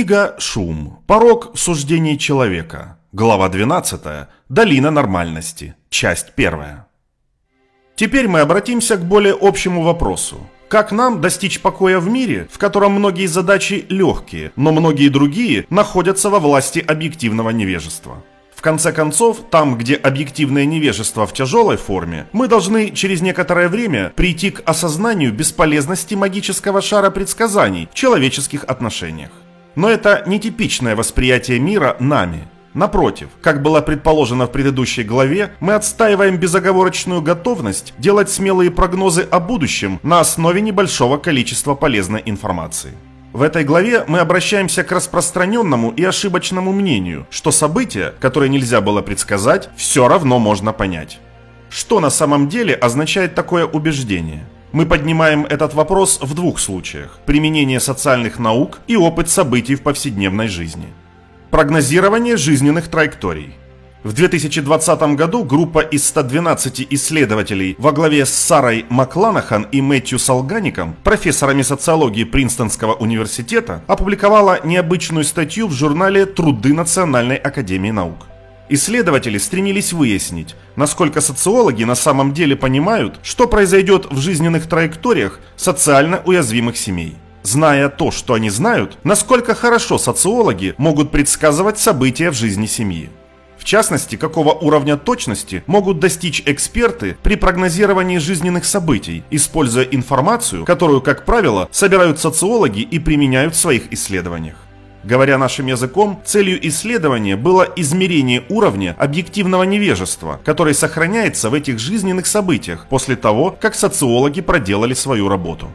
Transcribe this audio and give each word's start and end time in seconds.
Книга 0.00 0.34
«Шум. 0.38 1.02
Порог 1.06 1.54
в 1.54 1.58
суждении 1.58 2.16
человека». 2.16 2.96
Глава 3.12 3.50
12. 3.50 4.28
Долина 4.48 4.90
нормальности. 4.90 5.74
Часть 5.90 6.32
1. 6.36 6.84
Теперь 7.96 8.26
мы 8.26 8.40
обратимся 8.40 8.96
к 8.96 9.04
более 9.04 9.36
общему 9.38 9.82
вопросу. 9.82 10.38
Как 10.68 10.90
нам 10.90 11.20
достичь 11.20 11.60
покоя 11.60 11.98
в 11.98 12.08
мире, 12.08 12.48
в 12.50 12.56
котором 12.56 12.92
многие 12.92 13.26
задачи 13.26 13.84
легкие, 13.90 14.52
но 14.56 14.72
многие 14.72 15.10
другие 15.10 15.66
находятся 15.68 16.30
во 16.30 16.38
власти 16.38 16.78
объективного 16.78 17.50
невежества? 17.50 18.24
В 18.56 18.62
конце 18.62 18.92
концов, 18.92 19.38
там, 19.50 19.76
где 19.76 19.96
объективное 19.96 20.64
невежество 20.64 21.26
в 21.26 21.34
тяжелой 21.34 21.76
форме, 21.76 22.26
мы 22.32 22.48
должны 22.48 22.90
через 22.92 23.20
некоторое 23.20 23.68
время 23.68 24.14
прийти 24.16 24.50
к 24.50 24.62
осознанию 24.64 25.30
бесполезности 25.30 26.14
магического 26.14 26.80
шара 26.80 27.10
предсказаний 27.10 27.86
в 27.92 27.94
человеческих 27.94 28.64
отношениях. 28.64 29.30
Но 29.74 29.88
это 29.88 30.22
нетипичное 30.26 30.96
восприятие 30.96 31.58
мира 31.58 31.96
нами. 32.00 32.48
Напротив, 32.74 33.28
как 33.42 33.62
было 33.62 33.80
предположено 33.80 34.46
в 34.46 34.52
предыдущей 34.52 35.02
главе, 35.02 35.52
мы 35.58 35.74
отстаиваем 35.74 36.36
безоговорочную 36.36 37.20
готовность 37.20 37.94
делать 37.98 38.30
смелые 38.30 38.70
прогнозы 38.70 39.26
о 39.28 39.40
будущем 39.40 39.98
на 40.04 40.20
основе 40.20 40.60
небольшого 40.60 41.16
количества 41.16 41.74
полезной 41.74 42.22
информации. 42.24 42.92
В 43.32 43.42
этой 43.42 43.64
главе 43.64 44.04
мы 44.06 44.20
обращаемся 44.20 44.82
к 44.82 44.92
распространенному 44.92 45.90
и 45.90 46.04
ошибочному 46.04 46.72
мнению, 46.72 47.26
что 47.30 47.50
события, 47.50 48.14
которые 48.20 48.50
нельзя 48.50 48.80
было 48.80 49.02
предсказать, 49.02 49.68
все 49.76 50.08
равно 50.08 50.38
можно 50.38 50.72
понять. 50.72 51.20
Что 51.70 52.00
на 52.00 52.10
самом 52.10 52.48
деле 52.48 52.74
означает 52.74 53.36
такое 53.36 53.66
убеждение? 53.66 54.44
Мы 54.72 54.86
поднимаем 54.86 55.46
этот 55.46 55.74
вопрос 55.74 56.20
в 56.22 56.32
двух 56.34 56.60
случаях– 56.60 57.18
применение 57.26 57.80
социальных 57.80 58.38
наук 58.38 58.78
и 58.86 58.96
опыт 58.96 59.28
событий 59.28 59.74
в 59.74 59.82
повседневной 59.82 60.46
жизни. 60.46 60.86
Прогнозирование 61.50 62.36
жизненных 62.36 62.86
траекторий. 62.86 63.56
В 64.04 64.12
2020 64.12 65.16
году 65.16 65.42
группа 65.42 65.80
из 65.80 66.06
112 66.06 66.86
исследователей 66.88 67.74
во 67.78 67.90
главе 67.90 68.24
с 68.24 68.30
Сарой 68.30 68.86
Макланахан 68.88 69.66
и 69.72 69.80
Мэтью 69.80 70.20
Салгаником, 70.20 70.94
профессорами 71.02 71.62
социологии 71.62 72.22
Принстонского 72.22 72.94
университета, 72.94 73.82
опубликовала 73.88 74.60
необычную 74.64 75.24
статью 75.24 75.66
в 75.66 75.72
журнале 75.72 76.26
«Труды 76.26 76.72
Национальной 76.72 77.36
академии 77.36 77.90
наук». 77.90 78.29
Исследователи 78.72 79.36
стремились 79.36 79.92
выяснить, 79.92 80.54
насколько 80.76 81.20
социологи 81.20 81.82
на 81.82 81.96
самом 81.96 82.32
деле 82.32 82.54
понимают, 82.54 83.18
что 83.24 83.48
произойдет 83.48 84.06
в 84.08 84.20
жизненных 84.20 84.68
траекториях 84.68 85.40
социально 85.56 86.22
уязвимых 86.24 86.76
семей. 86.76 87.16
Зная 87.42 87.88
то, 87.88 88.12
что 88.12 88.34
они 88.34 88.48
знают, 88.48 88.96
насколько 89.02 89.56
хорошо 89.56 89.98
социологи 89.98 90.76
могут 90.78 91.10
предсказывать 91.10 91.80
события 91.80 92.30
в 92.30 92.34
жизни 92.34 92.66
семьи. 92.66 93.10
В 93.58 93.64
частности, 93.64 94.14
какого 94.14 94.52
уровня 94.52 94.96
точности 94.96 95.64
могут 95.66 95.98
достичь 95.98 96.44
эксперты 96.46 97.16
при 97.24 97.34
прогнозировании 97.34 98.18
жизненных 98.18 98.64
событий, 98.64 99.24
используя 99.32 99.84
информацию, 99.84 100.64
которую, 100.64 101.00
как 101.00 101.24
правило, 101.24 101.68
собирают 101.72 102.20
социологи 102.20 102.82
и 102.82 103.00
применяют 103.00 103.56
в 103.56 103.58
своих 103.58 103.92
исследованиях. 103.92 104.54
Говоря 105.02 105.38
нашим 105.38 105.66
языком, 105.66 106.20
целью 106.24 106.66
исследования 106.68 107.36
было 107.36 107.66
измерение 107.76 108.44
уровня 108.50 108.94
объективного 108.98 109.62
невежества, 109.62 110.40
который 110.44 110.74
сохраняется 110.74 111.48
в 111.48 111.54
этих 111.54 111.78
жизненных 111.78 112.26
событиях 112.26 112.86
после 112.90 113.16
того, 113.16 113.56
как 113.58 113.74
социологи 113.74 114.42
проделали 114.42 114.92
свою 114.92 115.28
работу. 115.28 115.68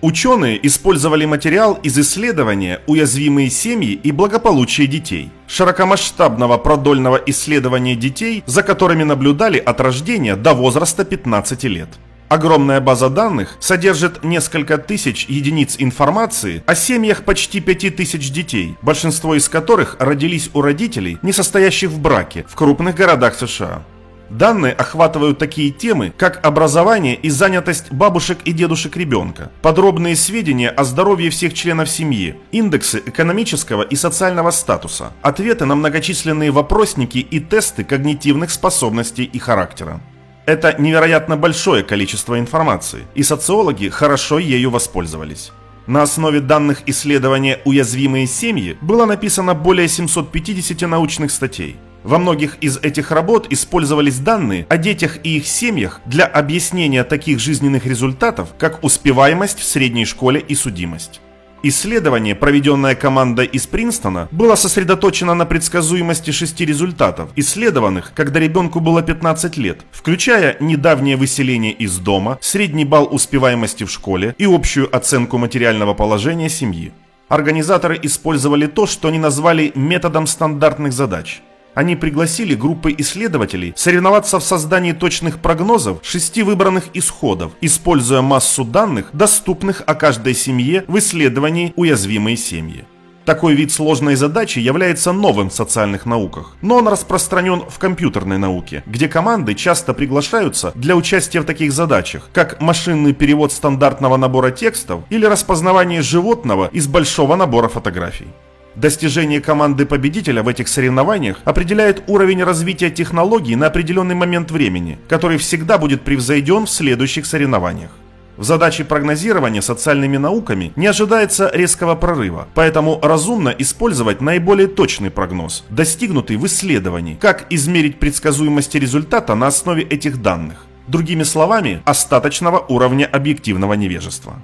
Ученые 0.00 0.58
использовали 0.66 1.26
материал 1.26 1.74
из 1.74 1.96
исследования 1.96 2.80
«Уязвимые 2.88 3.50
семьи 3.50 3.92
и 3.92 4.10
благополучие 4.10 4.88
детей», 4.88 5.30
широкомасштабного 5.46 6.58
продольного 6.58 7.20
исследования 7.26 7.94
детей, 7.94 8.42
за 8.46 8.64
которыми 8.64 9.04
наблюдали 9.04 9.58
от 9.58 9.80
рождения 9.80 10.34
до 10.34 10.54
возраста 10.54 11.04
15 11.04 11.64
лет. 11.64 11.88
Огромная 12.32 12.80
база 12.80 13.10
данных 13.10 13.58
содержит 13.60 14.24
несколько 14.24 14.78
тысяч 14.78 15.26
единиц 15.26 15.76
информации 15.78 16.62
о 16.64 16.74
семьях 16.74 17.24
почти 17.24 17.60
пяти 17.60 17.90
тысяч 17.90 18.30
детей, 18.30 18.74
большинство 18.80 19.34
из 19.34 19.50
которых 19.50 19.96
родились 19.98 20.48
у 20.54 20.62
родителей, 20.62 21.18
не 21.20 21.34
состоящих 21.34 21.90
в 21.90 22.00
браке, 22.00 22.46
в 22.48 22.54
крупных 22.54 22.94
городах 22.94 23.34
США. 23.34 23.82
Данные 24.30 24.72
охватывают 24.72 25.38
такие 25.38 25.70
темы, 25.70 26.10
как 26.16 26.40
образование 26.42 27.16
и 27.16 27.28
занятость 27.28 27.92
бабушек 27.92 28.38
и 28.46 28.52
дедушек 28.52 28.96
ребенка, 28.96 29.50
подробные 29.60 30.16
сведения 30.16 30.70
о 30.70 30.84
здоровье 30.84 31.28
всех 31.28 31.52
членов 31.52 31.90
семьи, 31.90 32.36
индексы 32.50 33.02
экономического 33.04 33.82
и 33.82 33.94
социального 33.94 34.52
статуса, 34.52 35.12
ответы 35.20 35.66
на 35.66 35.74
многочисленные 35.74 36.50
вопросники 36.50 37.18
и 37.18 37.40
тесты 37.40 37.84
когнитивных 37.84 38.50
способностей 38.50 39.24
и 39.24 39.38
характера. 39.38 40.00
Это 40.44 40.74
невероятно 40.80 41.36
большое 41.36 41.84
количество 41.84 42.38
информации, 42.38 43.06
и 43.14 43.22
социологи 43.22 43.88
хорошо 43.88 44.40
ею 44.40 44.70
воспользовались. 44.70 45.52
На 45.86 46.02
основе 46.02 46.40
данных 46.40 46.82
исследования 46.86 47.60
«Уязвимые 47.64 48.26
семьи» 48.26 48.76
было 48.80 49.04
написано 49.04 49.54
более 49.54 49.88
750 49.88 50.88
научных 50.88 51.30
статей. 51.30 51.76
Во 52.02 52.18
многих 52.18 52.56
из 52.60 52.78
этих 52.78 53.12
работ 53.12 53.46
использовались 53.50 54.18
данные 54.18 54.66
о 54.68 54.76
детях 54.76 55.18
и 55.22 55.36
их 55.36 55.46
семьях 55.46 56.00
для 56.06 56.24
объяснения 56.24 57.04
таких 57.04 57.38
жизненных 57.38 57.86
результатов, 57.86 58.48
как 58.58 58.82
успеваемость 58.82 59.60
в 59.60 59.64
средней 59.64 60.04
школе 60.04 60.40
и 60.40 60.56
судимость. 60.56 61.20
Исследование, 61.64 62.34
проведенное 62.34 62.96
командой 62.96 63.46
из 63.46 63.68
Принстона, 63.68 64.28
было 64.32 64.56
сосредоточено 64.56 65.34
на 65.34 65.46
предсказуемости 65.46 66.32
шести 66.32 66.64
результатов, 66.64 67.30
исследованных, 67.36 68.12
когда 68.16 68.40
ребенку 68.40 68.80
было 68.80 69.00
15 69.00 69.56
лет, 69.58 69.82
включая 69.92 70.56
недавнее 70.58 71.16
выселение 71.16 71.72
из 71.72 71.98
дома, 71.98 72.38
средний 72.40 72.84
балл 72.84 73.08
успеваемости 73.12 73.84
в 73.84 73.92
школе 73.92 74.34
и 74.38 74.44
общую 74.44 74.94
оценку 74.94 75.38
материального 75.38 75.94
положения 75.94 76.48
семьи. 76.48 76.92
Организаторы 77.28 77.96
использовали 78.02 78.66
то, 78.66 78.86
что 78.86 79.06
они 79.06 79.20
назвали 79.20 79.70
методом 79.76 80.26
стандартных 80.26 80.92
задач– 80.92 81.42
они 81.74 81.96
пригласили 81.96 82.54
группы 82.54 82.94
исследователей 82.98 83.72
соревноваться 83.76 84.38
в 84.38 84.44
создании 84.44 84.92
точных 84.92 85.38
прогнозов 85.38 85.98
шести 86.02 86.42
выбранных 86.42 86.84
исходов, 86.94 87.52
используя 87.60 88.22
массу 88.22 88.64
данных, 88.64 89.10
доступных 89.12 89.82
о 89.86 89.94
каждой 89.94 90.34
семье 90.34 90.84
в 90.86 90.98
исследовании 90.98 91.72
уязвимой 91.76 92.36
семьи. 92.36 92.84
Такой 93.24 93.54
вид 93.54 93.70
сложной 93.70 94.16
задачи 94.16 94.58
является 94.58 95.12
новым 95.12 95.48
в 95.48 95.54
социальных 95.54 96.06
науках, 96.06 96.56
но 96.60 96.78
он 96.78 96.88
распространен 96.88 97.62
в 97.68 97.78
компьютерной 97.78 98.36
науке, 98.36 98.82
где 98.84 99.06
команды 99.06 99.54
часто 99.54 99.94
приглашаются 99.94 100.72
для 100.74 100.96
участия 100.96 101.40
в 101.40 101.44
таких 101.44 101.72
задачах, 101.72 102.30
как 102.32 102.60
машинный 102.60 103.12
перевод 103.12 103.52
стандартного 103.52 104.16
набора 104.16 104.50
текстов 104.50 105.02
или 105.08 105.24
распознавание 105.24 106.02
животного 106.02 106.68
из 106.72 106.88
большого 106.88 107.36
набора 107.36 107.68
фотографий. 107.68 108.26
Достижение 108.74 109.40
команды 109.40 109.84
победителя 109.84 110.42
в 110.42 110.48
этих 110.48 110.66
соревнованиях 110.68 111.40
определяет 111.44 112.04
уровень 112.06 112.42
развития 112.42 112.90
технологий 112.90 113.54
на 113.54 113.66
определенный 113.66 114.14
момент 114.14 114.50
времени, 114.50 114.98
который 115.08 115.36
всегда 115.36 115.76
будет 115.76 116.02
превзойден 116.02 116.64
в 116.64 116.70
следующих 116.70 117.26
соревнованиях. 117.26 117.90
В 118.38 118.44
задаче 118.44 118.84
прогнозирования 118.84 119.60
социальными 119.60 120.16
науками 120.16 120.72
не 120.74 120.86
ожидается 120.86 121.50
резкого 121.52 121.94
прорыва, 121.94 122.48
поэтому 122.54 122.98
разумно 123.02 123.50
использовать 123.50 124.22
наиболее 124.22 124.68
точный 124.68 125.10
прогноз, 125.10 125.64
достигнутый 125.68 126.38
в 126.38 126.46
исследовании, 126.46 127.18
как 127.20 127.44
измерить 127.50 127.98
предсказуемость 127.98 128.74
результата 128.74 129.34
на 129.34 129.48
основе 129.48 129.82
этих 129.82 130.22
данных. 130.22 130.64
Другими 130.88 131.24
словами, 131.24 131.82
остаточного 131.84 132.58
уровня 132.68 133.04
объективного 133.04 133.74
невежества. 133.74 134.42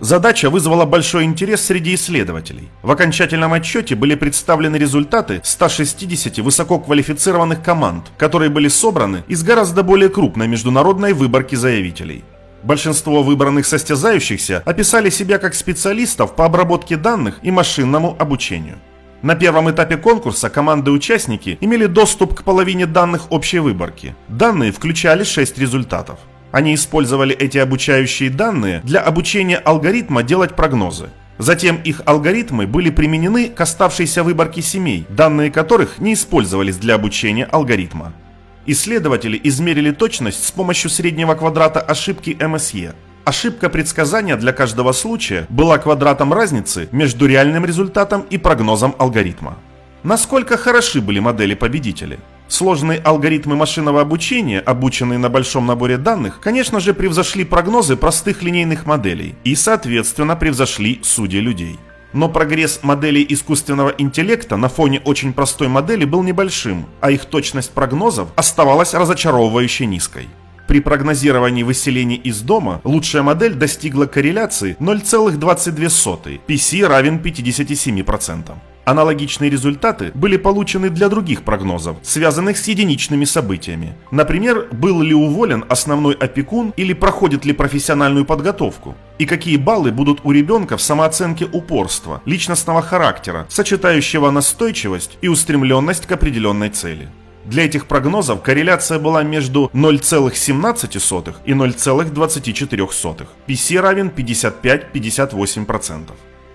Задача 0.00 0.48
вызвала 0.48 0.86
большой 0.86 1.24
интерес 1.24 1.62
среди 1.62 1.94
исследователей. 1.94 2.70
В 2.82 2.90
окончательном 2.90 3.52
отчете 3.52 3.94
были 3.94 4.14
представлены 4.14 4.76
результаты 4.76 5.42
160 5.44 6.38
высококвалифицированных 6.38 7.62
команд, 7.62 8.10
которые 8.16 8.48
были 8.48 8.68
собраны 8.68 9.24
из 9.28 9.42
гораздо 9.42 9.82
более 9.82 10.08
крупной 10.08 10.48
международной 10.48 11.12
выборки 11.12 11.54
заявителей. 11.54 12.24
Большинство 12.62 13.22
выбранных 13.22 13.66
состязающихся 13.66 14.62
описали 14.64 15.10
себя 15.10 15.38
как 15.38 15.54
специалистов 15.54 16.34
по 16.34 16.46
обработке 16.46 16.96
данных 16.96 17.38
и 17.42 17.50
машинному 17.50 18.16
обучению. 18.18 18.78
На 19.20 19.34
первом 19.34 19.70
этапе 19.70 19.98
конкурса 19.98 20.48
команды-участники 20.48 21.58
имели 21.60 21.84
доступ 21.84 22.34
к 22.34 22.42
половине 22.42 22.86
данных 22.86 23.30
общей 23.30 23.58
выборки. 23.58 24.14
Данные 24.28 24.72
включали 24.72 25.24
6 25.24 25.58
результатов. 25.58 26.18
Они 26.52 26.74
использовали 26.74 27.34
эти 27.34 27.58
обучающие 27.58 28.30
данные 28.30 28.80
для 28.82 29.00
обучения 29.00 29.56
алгоритма 29.56 30.22
делать 30.22 30.56
прогнозы. 30.56 31.10
Затем 31.38 31.80
их 31.84 32.02
алгоритмы 32.04 32.66
были 32.66 32.90
применены 32.90 33.48
к 33.48 33.60
оставшейся 33.60 34.22
выборке 34.22 34.60
семей, 34.60 35.06
данные 35.08 35.50
которых 35.50 35.98
не 35.98 36.14
использовались 36.14 36.76
для 36.76 36.96
обучения 36.96 37.44
алгоритма. 37.44 38.12
Исследователи 38.66 39.40
измерили 39.44 39.90
точность 39.90 40.44
с 40.44 40.50
помощью 40.50 40.90
среднего 40.90 41.34
квадрата 41.34 41.80
ошибки 41.80 42.36
МСЕ. 42.38 42.94
Ошибка 43.24 43.70
предсказания 43.70 44.36
для 44.36 44.52
каждого 44.52 44.92
случая 44.92 45.46
была 45.48 45.78
квадратом 45.78 46.32
разницы 46.32 46.88
между 46.92 47.26
реальным 47.26 47.64
результатом 47.64 48.22
и 48.28 48.38
прогнозом 48.38 48.94
алгоритма. 48.98 49.56
Насколько 50.02 50.56
хороши 50.56 51.00
были 51.00 51.20
модели 51.20 51.54
победителей? 51.54 52.18
Сложные 52.50 52.98
алгоритмы 52.98 53.54
машинного 53.54 54.00
обучения, 54.00 54.58
обученные 54.58 55.20
на 55.20 55.28
большом 55.28 55.66
наборе 55.66 55.96
данных, 55.96 56.40
конечно 56.40 56.80
же 56.80 56.94
превзошли 56.94 57.44
прогнозы 57.44 57.94
простых 57.94 58.42
линейных 58.42 58.86
моделей 58.86 59.36
и, 59.44 59.54
соответственно, 59.54 60.34
превзошли 60.34 60.98
судьи 61.04 61.38
людей. 61.38 61.78
Но 62.12 62.28
прогресс 62.28 62.80
моделей 62.82 63.24
искусственного 63.28 63.94
интеллекта 63.96 64.56
на 64.56 64.68
фоне 64.68 65.00
очень 65.04 65.32
простой 65.32 65.68
модели 65.68 66.04
был 66.04 66.24
небольшим, 66.24 66.86
а 67.00 67.12
их 67.12 67.26
точность 67.26 67.70
прогнозов 67.70 68.30
оставалась 68.34 68.94
разочаровывающе 68.94 69.86
низкой. 69.86 70.28
При 70.66 70.80
прогнозировании 70.80 71.62
выселения 71.62 72.16
из 72.16 72.40
дома 72.40 72.80
лучшая 72.82 73.22
модель 73.22 73.54
достигла 73.54 74.06
корреляции 74.06 74.76
0,22, 74.80 76.40
PC 76.48 76.84
равен 76.84 77.18
57%. 77.18 78.54
Аналогичные 78.84 79.50
результаты 79.50 80.10
были 80.14 80.36
получены 80.36 80.90
для 80.90 81.08
других 81.08 81.42
прогнозов, 81.42 81.96
связанных 82.02 82.56
с 82.58 82.66
единичными 82.68 83.24
событиями. 83.24 83.94
Например, 84.10 84.68
был 84.72 85.02
ли 85.02 85.14
уволен 85.14 85.64
основной 85.68 86.14
опекун 86.14 86.72
или 86.76 86.92
проходит 86.92 87.44
ли 87.44 87.52
профессиональную 87.52 88.24
подготовку. 88.24 88.96
И 89.18 89.26
какие 89.26 89.56
баллы 89.56 89.92
будут 89.92 90.20
у 90.24 90.32
ребенка 90.32 90.76
в 90.76 90.82
самооценке 90.82 91.46
упорства, 91.52 92.22
личностного 92.24 92.82
характера, 92.82 93.46
сочетающего 93.48 94.30
настойчивость 94.30 95.18
и 95.20 95.28
устремленность 95.28 96.06
к 96.06 96.12
определенной 96.12 96.70
цели. 96.70 97.08
Для 97.44 97.64
этих 97.64 97.86
прогнозов 97.86 98.42
корреляция 98.42 98.98
была 98.98 99.22
между 99.22 99.70
0,17 99.72 101.34
и 101.46 101.52
0,24. 101.52 103.26
PC 103.46 103.80
равен 103.80 104.12
55-58%. 104.14 106.10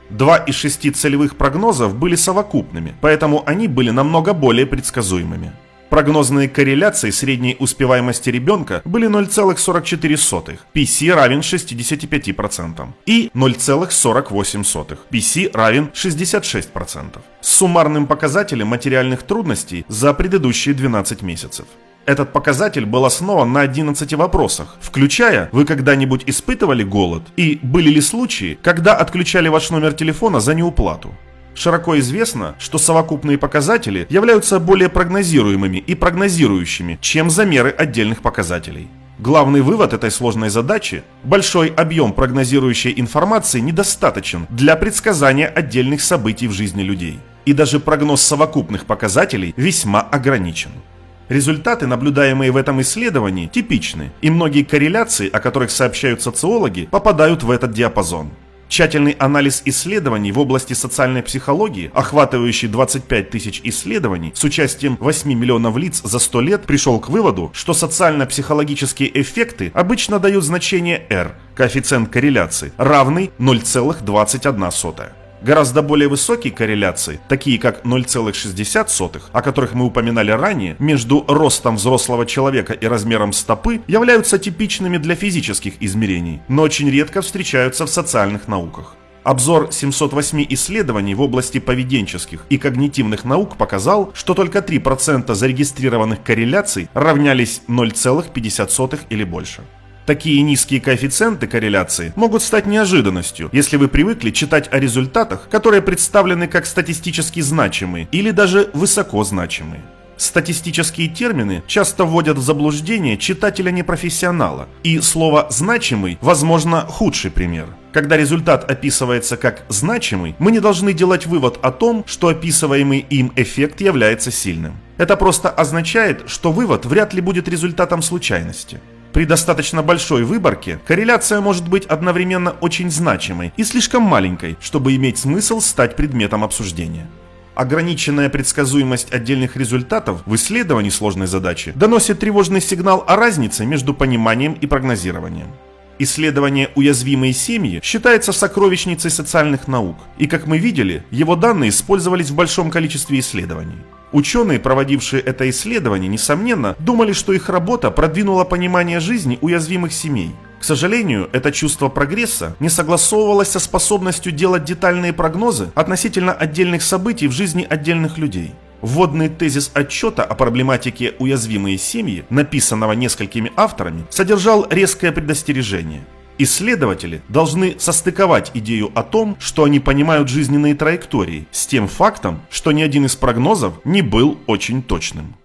Два 0.10 0.38
из 0.38 0.56
шести 0.56 0.92
целевых 0.92 1.36
прогнозов 1.36 1.96
были 1.96 2.16
совокупными, 2.16 2.96
поэтому 3.02 3.44
они 3.46 3.68
были 3.68 3.90
намного 3.90 4.34
более 4.34 4.66
предсказуемыми. 4.66 5.52
Прогнозные 5.90 6.50
корреляции 6.50 7.10
средней 7.12 7.56
успеваемости 7.60 8.30
ребенка 8.30 8.82
были 8.86 9.08
0,44, 9.08 10.60
PC 10.74 11.14
равен 11.14 11.40
65%, 11.40 12.88
и 13.06 13.32
0,48, 13.34 14.98
PC 15.10 15.52
равен 15.54 15.92
66%, 15.94 17.22
с 17.42 17.50
суммарным 17.50 18.08
показателем 18.08 18.68
материальных 18.68 19.24
трудностей 19.24 19.86
за 19.88 20.14
предыдущие 20.14 20.76
12 20.76 21.22
месяцев. 21.22 21.66
Этот 22.06 22.32
показатель 22.32 22.86
был 22.86 23.06
основан 23.06 23.52
на 23.52 23.62
11 23.62 24.14
вопросах, 24.14 24.76
включая 24.80 25.50
«Вы 25.52 25.66
когда-нибудь 25.66 26.24
испытывали 26.28 26.84
голод?» 26.84 27.24
и 27.36 27.60
«Были 27.64 27.90
ли 27.90 28.02
случаи, 28.02 28.60
когда 28.62 28.96
отключали 28.96 29.48
ваш 29.48 29.72
номер 29.72 29.94
телефона 29.94 30.40
за 30.40 30.54
неуплату?» 30.54 31.16
Широко 31.56 31.98
известно, 32.00 32.56
что 32.60 32.78
совокупные 32.78 33.38
показатели 33.38 34.06
являются 34.10 34.60
более 34.60 34.90
прогнозируемыми 34.90 35.78
и 35.78 35.96
прогнозирующими, 35.96 37.00
чем 37.02 37.30
замеры 37.30 37.70
отдельных 37.70 38.22
показателей. 38.22 38.88
Главный 39.18 39.62
вывод 39.62 39.94
этой 39.94 40.12
сложной 40.12 40.50
задачи– 40.50 41.04
большой 41.24 41.70
объем 41.70 42.12
прогнозирующей 42.12 42.94
информации 42.98 43.62
недостаточен 43.62 44.46
для 44.50 44.76
предсказания 44.76 45.48
отдельных 45.48 46.02
событий 46.02 46.48
в 46.48 46.52
жизни 46.52 46.84
людей. 46.84 47.20
И 47.46 47.54
даже 47.54 47.80
прогноз 47.80 48.22
совокупных 48.22 48.86
показателей 48.86 49.54
весьма 49.56 50.02
ограничен. 50.02 50.72
Результаты, 51.30 51.88
наблюдаемые 51.88 52.52
в 52.52 52.58
этом 52.58 52.82
исследовании, 52.82 53.48
типичны, 53.48 54.12
и 54.22 54.30
многие 54.30 54.64
корреляции, 54.64 55.30
о 55.30 55.40
которых 55.40 55.72
сообщают 55.72 56.22
социологи, 56.22 56.88
попадают 56.92 57.44
в 57.44 57.50
этот 57.50 57.72
диапазон. 57.72 58.32
Тщательный 58.68 59.12
анализ 59.12 59.62
исследований 59.66 60.32
в 60.32 60.40
области 60.40 60.74
социальной 60.74 61.22
психологии, 61.24 61.92
охватывающий 61.94 62.68
25 62.68 63.30
тысяч 63.30 63.62
исследований 63.64 64.32
с 64.36 64.44
участием 64.44 64.98
8 65.00 65.34
миллионов 65.34 65.78
лиц 65.78 66.02
за 66.04 66.20
100 66.20 66.42
лет, 66.42 66.64
пришел 66.64 67.00
к 67.00 67.10
выводу, 67.10 67.52
что 67.54 67.74
социально-психологические 67.74 69.22
эффекты 69.22 69.72
обычно 69.74 70.20
дают 70.20 70.44
значение 70.44 71.06
R, 71.10 71.36
коэффициент 71.54 72.10
корреляции, 72.10 72.72
равный 72.78 73.32
0,21. 73.40 75.25
Гораздо 75.42 75.82
более 75.82 76.08
высокие 76.08 76.54
корреляции, 76.54 77.20
такие 77.28 77.60
как 77.60 77.84
0,60, 77.86 79.22
о 79.32 79.42
которых 79.42 79.74
мы 79.74 79.86
упоминали 79.86 80.32
ранее, 80.32 80.76
между 80.80 81.24
ростом 81.28 81.76
взрослого 81.76 82.26
человека 82.26 82.74
и 82.74 82.88
размером 82.88 83.34
стопы, 83.34 83.82
являются 83.88 84.40
типичными 84.40 84.98
для 84.98 85.16
физических 85.16 85.74
измерений, 85.82 86.42
но 86.48 86.64
очень 86.64 86.90
редко 86.90 87.22
встречаются 87.22 87.86
в 87.86 87.90
социальных 87.90 88.48
науках. 88.48 88.96
Обзор 89.26 89.72
708 89.72 90.46
исследований 90.50 91.16
в 91.16 91.22
области 91.22 91.60
поведенческих 91.60 92.46
и 92.50 92.60
когнитивных 92.60 93.26
наук 93.26 93.58
показал, 93.58 94.12
что 94.14 94.36
только 94.36 94.60
3% 94.60 95.34
зарегистрированных 95.34 96.22
корреляций 96.24 96.90
равнялись 96.94 97.64
0,50 97.68 99.00
или 99.10 99.24
больше. 99.24 99.64
Такие 100.06 100.44
низкие 100.44 100.80
коэффициенты 100.82 101.48
корреляции 101.48 102.14
могут 102.16 102.44
стать 102.44 102.68
неожиданностью, 102.68 103.50
если 103.52 103.78
вы 103.78 103.88
привыкли 103.88 104.30
читать 104.30 104.70
о 104.72 104.80
результатах, 104.80 105.48
которые 105.50 105.82
представлены 105.82 106.48
как 106.48 106.68
статистически 106.68 107.40
значимые 107.40 108.08
или 108.12 108.30
даже 108.30 108.70
высоко 108.74 109.24
значимые. 109.24 109.82
Статистические 110.18 111.10
термины 111.10 111.64
часто 111.68 112.06
вводят 112.06 112.38
в 112.38 112.42
заблуждение 112.42 113.18
читателя-непрофессионала, 113.18 114.70
и 114.84 115.02
слово 115.02 115.48
«значимый» 115.50 116.18
возможно 116.22 116.82
худший 116.82 117.32
пример. 117.32 117.68
Когда 117.92 118.16
результат 118.16 118.70
описывается 118.70 119.38
как 119.38 119.66
значимый, 119.70 120.36
мы 120.38 120.52
не 120.52 120.60
должны 120.60 120.94
делать 120.94 121.26
вывод 121.26 121.60
о 121.64 121.72
том, 121.72 122.06
что 122.08 122.28
описываемый 122.28 123.00
им 123.00 123.34
эффект 123.36 123.82
является 123.82 124.32
сильным. 124.32 124.78
Это 124.98 125.18
просто 125.18 125.50
означает, 125.50 126.24
что 126.28 126.52
вывод 126.52 126.86
вряд 126.86 127.14
ли 127.14 127.22
будет 127.22 127.50
результатом 127.50 128.02
случайности. 128.02 128.80
При 129.16 129.24
достаточно 129.24 129.82
большой 129.82 130.26
выборке 130.26 130.78
корреляция 130.86 131.40
может 131.40 131.70
быть 131.70 131.86
одновременно 131.86 132.52
очень 132.60 132.92
значимой 132.92 133.54
и 133.56 133.64
слишком 133.64 134.04
маленькой, 134.04 134.58
чтобы 134.60 134.94
иметь 134.98 135.18
смысл 135.18 135.62
стать 135.62 135.96
предметом 135.96 136.44
обсуждения. 136.44 137.08
Ограниченная 137.56 138.28
предсказуемость 138.28 139.14
отдельных 139.14 139.56
результатов 139.56 140.22
в 140.26 140.36
исследовании 140.36 140.90
сложной 140.90 141.28
задачи 141.28 141.72
доносит 141.78 142.20
тревожный 142.20 142.60
сигнал 142.60 143.06
о 143.08 143.16
разнице 143.16 143.66
между 143.66 143.94
пониманием 143.94 144.52
и 144.52 144.68
прогнозированием. 144.68 145.48
Исследование 145.98 146.72
«Уязвимые 146.76 147.32
семьи» 147.32 147.80
считается 147.82 148.34
сокровищницей 148.34 149.10
социальных 149.10 149.70
наук, 149.70 149.96
и, 150.18 150.28
как 150.28 150.46
мы 150.46 150.58
видели, 150.58 151.04
его 151.10 151.38
данные 151.38 151.70
использовались 151.70 152.32
в 152.32 152.36
большом 152.36 152.70
количестве 152.70 153.20
исследований. 153.20 153.78
Ученые, 154.12 154.60
проводившие 154.60 155.22
это 155.22 155.50
исследование, 155.50 156.10
несомненно, 156.10 156.76
думали, 156.80 157.14
что 157.14 157.32
их 157.32 157.48
работа 157.48 157.92
продвинула 157.92 158.44
понимание 158.44 159.00
жизни 159.00 159.40
уязвимых 159.42 159.94
семей. 159.94 160.32
К 160.60 160.64
сожалению, 160.64 161.30
это 161.32 161.52
чувство 161.52 161.90
прогресса 161.90 162.56
не 162.60 162.70
согласовывалось 162.70 163.50
со 163.50 163.60
способностью 163.60 164.32
делать 164.32 164.66
детальные 164.66 165.14
прогнозы 165.14 165.70
относительно 165.76 166.34
отдельных 166.34 166.82
событий 166.82 167.28
в 167.28 167.32
жизни 167.32 167.66
отдельных 167.70 168.18
людей. 168.18 168.54
Вводный 168.86 169.30
тезис 169.30 169.72
отчета 169.74 170.24
о 170.24 170.36
проблематике 170.36 171.16
«Уязвимые 171.18 171.80
семьи», 171.80 172.24
написанного 172.30 172.92
несколькими 172.92 173.52
авторами, 173.56 174.06
содержал 174.12 174.68
резкое 174.70 175.12
предостережение– 175.12 176.06
Исследователи 176.38 177.22
должны 177.30 177.80
состыковать 177.80 178.52
идею 178.54 178.92
о 178.94 179.04
том, 179.04 179.38
что 179.40 179.64
они 179.64 179.80
понимают 179.80 180.28
жизненные 180.28 180.76
траектории, 180.76 181.48
с 181.52 181.66
тем 181.66 181.88
фактом, 181.88 182.42
что 182.50 182.74
ни 182.74 182.82
один 182.82 183.06
из 183.06 183.16
прогнозов 183.16 183.76
не 183.86 184.02
был 184.02 184.38
очень 184.46 184.84
точным. 184.84 185.36